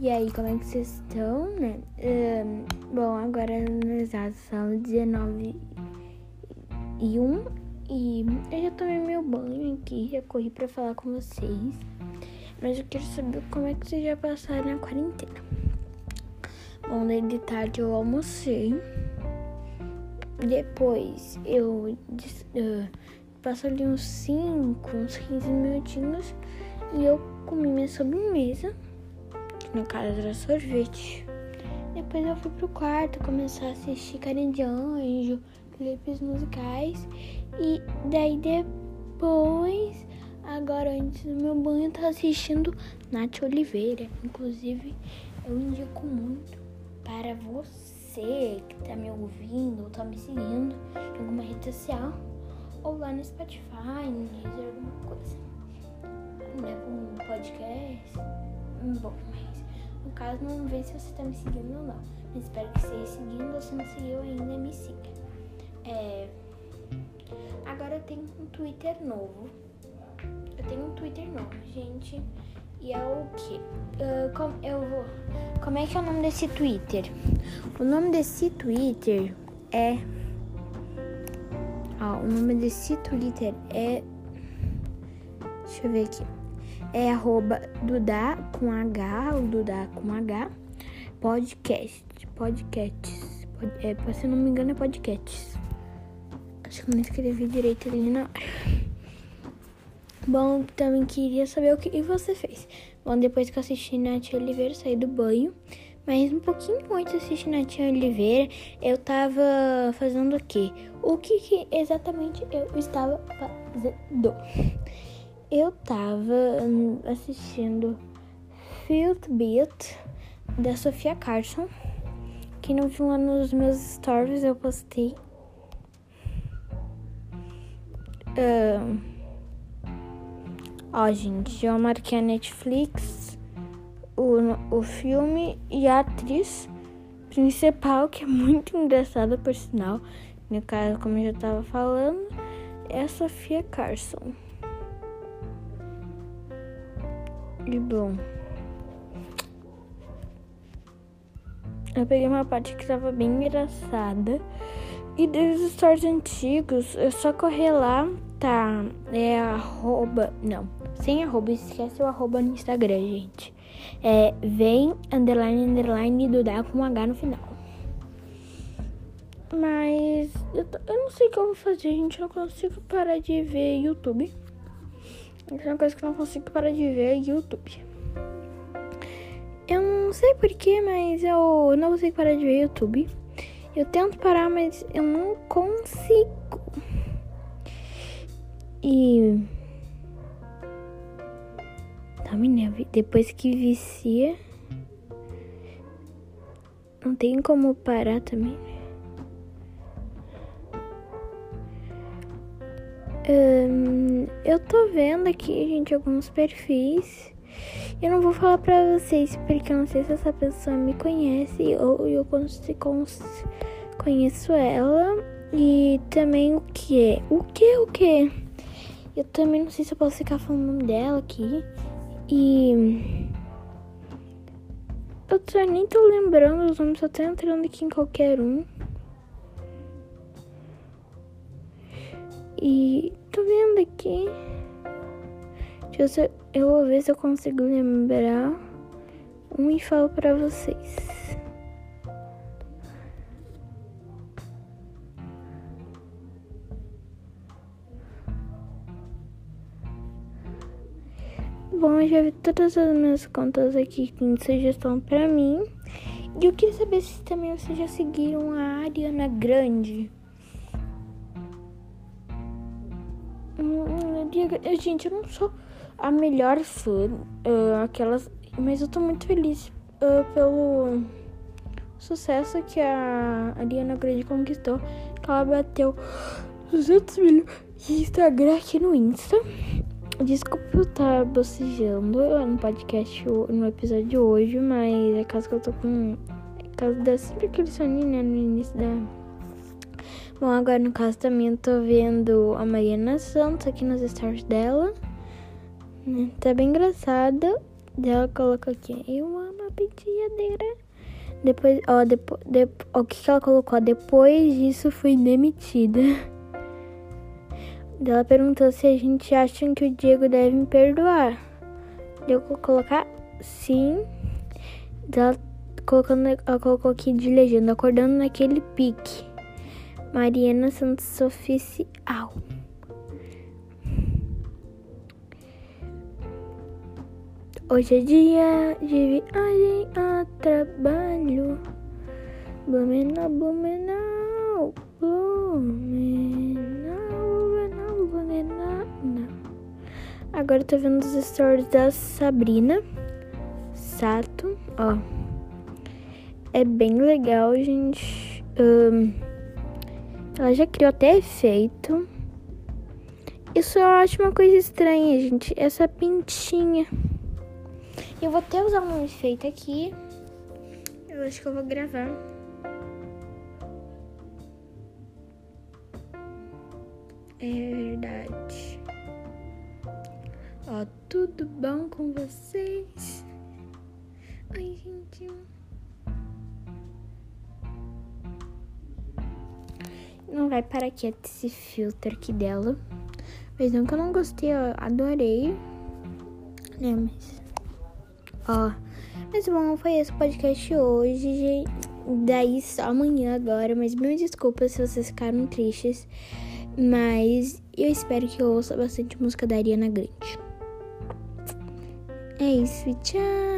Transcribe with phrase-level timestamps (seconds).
[0.00, 1.80] E aí, como é que vocês estão, né?
[1.98, 5.56] Um, bom, agora no exato são 19
[7.00, 7.44] e 1
[7.90, 11.74] e eu já tomei meu banho aqui, já corri pra falar com vocês.
[12.62, 15.42] Mas eu quero saber como é que vocês já passaram a quarentena.
[16.88, 18.80] Bom, daí de tarde eu almocei.
[20.38, 21.96] Depois eu
[22.54, 22.88] uh,
[23.42, 26.34] passo ali uns 5, uns 15 minutinhos
[26.94, 28.74] e eu comi minha sobremesa,
[29.58, 31.26] que no caso era sorvete.
[31.94, 35.40] Depois eu fui pro quarto começar a assistir Carinha de Anjo,
[35.76, 37.08] clipes musicais.
[37.58, 40.06] E daí depois,
[40.44, 42.74] agora antes do meu banho, eu tava assistindo
[43.10, 44.06] Nath Oliveira.
[44.24, 44.94] Inclusive,
[45.44, 46.58] eu indico muito
[47.02, 52.12] para você que tá me ouvindo ou tá me seguindo em alguma rede social
[52.82, 55.17] ou lá no Spotify, no Deezer, alguma coisa.
[57.48, 58.18] Podcast.
[59.00, 59.64] Bom, mas
[60.04, 62.00] no caso não vê se você tá me seguindo ou não.
[62.34, 65.10] Mas espero que esteja seguindo ou se não seguiu ainda, me siga.
[65.84, 66.28] É...
[67.66, 69.48] Agora eu tenho um Twitter novo.
[70.56, 72.20] Eu tenho um Twitter novo, gente.
[72.80, 73.54] E é o que?
[73.54, 75.04] Uh, com, eu vou.
[75.62, 77.10] Como é que é o nome desse Twitter?
[77.80, 79.34] O nome desse Twitter
[79.72, 79.98] é.
[82.00, 84.02] O nome desse Twitter é.
[85.64, 86.37] Deixa eu ver aqui.
[86.92, 90.50] É arroba Dudá com H, o Dudá com H,
[91.20, 92.04] podcast.
[92.34, 93.46] Podcasts.
[93.58, 95.56] Pod, é, se eu não me engano, é podcasts.
[96.64, 98.30] Acho que eu não escrevi direito ali na hora.
[100.26, 102.68] Bom, também queria saber o que você fez.
[103.04, 105.54] Bom, depois que eu assisti Nath Oliveira, saí do banho.
[106.06, 109.42] Mas um pouquinho antes de assistir Nath Oliveira, eu tava
[109.92, 110.72] fazendo o quê?
[111.02, 114.34] O que, que exatamente eu estava fazendo?
[115.50, 117.98] Eu tava hum, assistindo
[118.86, 119.96] Field Beat
[120.58, 121.68] da Sofia Carson.
[122.60, 125.14] Que não viu lá nos meus stories, eu postei.
[128.36, 129.18] Uh,
[130.90, 133.38] Ó, gente, eu marquei a Netflix,
[134.16, 134.36] o,
[134.74, 136.66] o filme e a atriz
[137.28, 140.00] principal, que é muito engraçada por sinal.
[140.48, 142.26] No caso, como eu já tava falando,
[142.88, 144.32] é a Sofia Carson.
[147.76, 148.12] Bom.
[151.94, 154.40] Eu peguei uma parte que tava bem engraçada.
[155.16, 158.08] E dos stories antigos, eu só correr lá,
[158.38, 158.84] tá?
[159.12, 160.32] É arroba.
[160.42, 163.54] Não sem arroba, esquece o arroba no Instagram, gente.
[164.02, 167.40] É vem underline underline Dudá com um H no final.
[169.50, 172.20] Mas eu, eu, não sei o que eu vou fazer, gente.
[172.20, 174.30] Eu não consigo parar de ver YouTube.
[175.52, 177.84] Isso é uma coisa que eu não consigo parar de ver é YouTube.
[179.66, 183.08] Eu não sei porquê, mas eu não consigo parar de ver YouTube.
[183.76, 186.60] Eu tento parar, mas eu não consigo.
[188.82, 189.38] E
[192.38, 194.36] menina, depois que vicia,
[197.04, 198.56] não tem como parar também.
[204.44, 207.30] Eu tô vendo aqui, gente, alguns perfis.
[208.00, 211.76] Eu não vou falar pra vocês porque eu não sei se essa pessoa me conhece
[211.78, 212.26] ou eu
[213.98, 215.22] conheço ela.
[215.52, 217.22] E também o que é?
[217.28, 217.76] O que?
[217.78, 218.32] O que?
[219.14, 221.62] Eu também não sei se eu posso ficar falando dela aqui.
[222.30, 223.28] E.
[225.28, 228.64] Eu tô, nem tô lembrando os nomes, só tô entrando aqui em qualquer um.
[232.60, 234.24] E tô vendo aqui.
[235.96, 238.52] Deixa eu, vou ver se eu consigo lembrar
[239.56, 240.96] um e falo pra vocês.
[251.72, 255.62] Bom, eu já vi todas as minhas contas aqui com sugestão pra mim.
[256.40, 260.10] E eu queria saber se também vocês já seguiram a Ariana Grande.
[264.80, 265.50] Gente, eu não sou
[265.96, 271.02] a melhor fã, uh, aquelas, mas eu tô muito feliz uh, pelo
[271.98, 274.80] sucesso que a Ariana Grande conquistou.
[275.22, 275.94] Que ela bateu
[276.70, 279.36] 200 milhões de Instagram aqui no Insta.
[280.24, 285.60] Desculpa eu estar bocejando no podcast, no episódio de hoje, mas é caso que eu
[285.60, 286.16] tô com.
[286.58, 289.17] É caso da sempre aquele soninho, né, no início da.
[290.40, 294.94] Bom, agora no caso também eu tô vendo a Mariana Santos aqui nos stories dela.
[296.06, 296.30] Né?
[296.38, 297.60] Tá bem engraçada.
[298.00, 300.76] Ela colocou aqui, eu amo a penteadeira.
[301.42, 303.80] Depois, ó, depois, depois, ó, o que, que ela colocou?
[303.80, 306.00] Depois disso fui demitida.
[308.06, 311.36] Ela perguntou se a gente acha que o Diego deve me perdoar.
[312.28, 313.04] Eu vou colocar
[313.40, 314.04] sim.
[315.12, 315.36] Ela,
[315.84, 319.27] colocando, ela colocou aqui de legenda, acordando naquele pique.
[320.12, 322.34] Mariana Santos Oficial.
[327.70, 331.58] Hoje é dia de viagem a trabalho.
[332.66, 335.68] Blumenau, Blumenau, Blumenau,
[337.10, 338.86] Blumenau, Blumenau.
[340.32, 342.82] Agora tô vendo os stories da Sabrina
[343.74, 344.96] Sato, ó.
[346.52, 348.42] É bem legal, gente.
[348.58, 349.27] Um,
[350.38, 352.08] ela já criou até efeito.
[353.54, 355.52] Isso eu acho uma coisa estranha, gente.
[355.56, 356.86] Essa pintinha.
[358.22, 359.92] Eu vou até usar um efeito aqui.
[361.08, 362.08] Eu acho que eu vou gravar.
[367.40, 368.80] É verdade.
[370.68, 373.24] Ó, tudo bom com vocês?
[374.54, 375.32] Ai, gente.
[380.38, 382.76] Não vai parar quieto esse filtro aqui dela.
[383.58, 385.48] Mas não que eu não gostei, eu adorei.
[386.80, 387.42] Né, mas...
[388.46, 388.70] Ó,
[389.32, 391.64] mas bom, foi esse podcast hoje.
[392.24, 396.06] Daí só amanhã agora, mas mil desculpas se vocês ficaram tristes.
[396.78, 400.38] Mas eu espero que eu ouça bastante música da Ariana Grande.
[402.38, 403.57] É isso, tchau!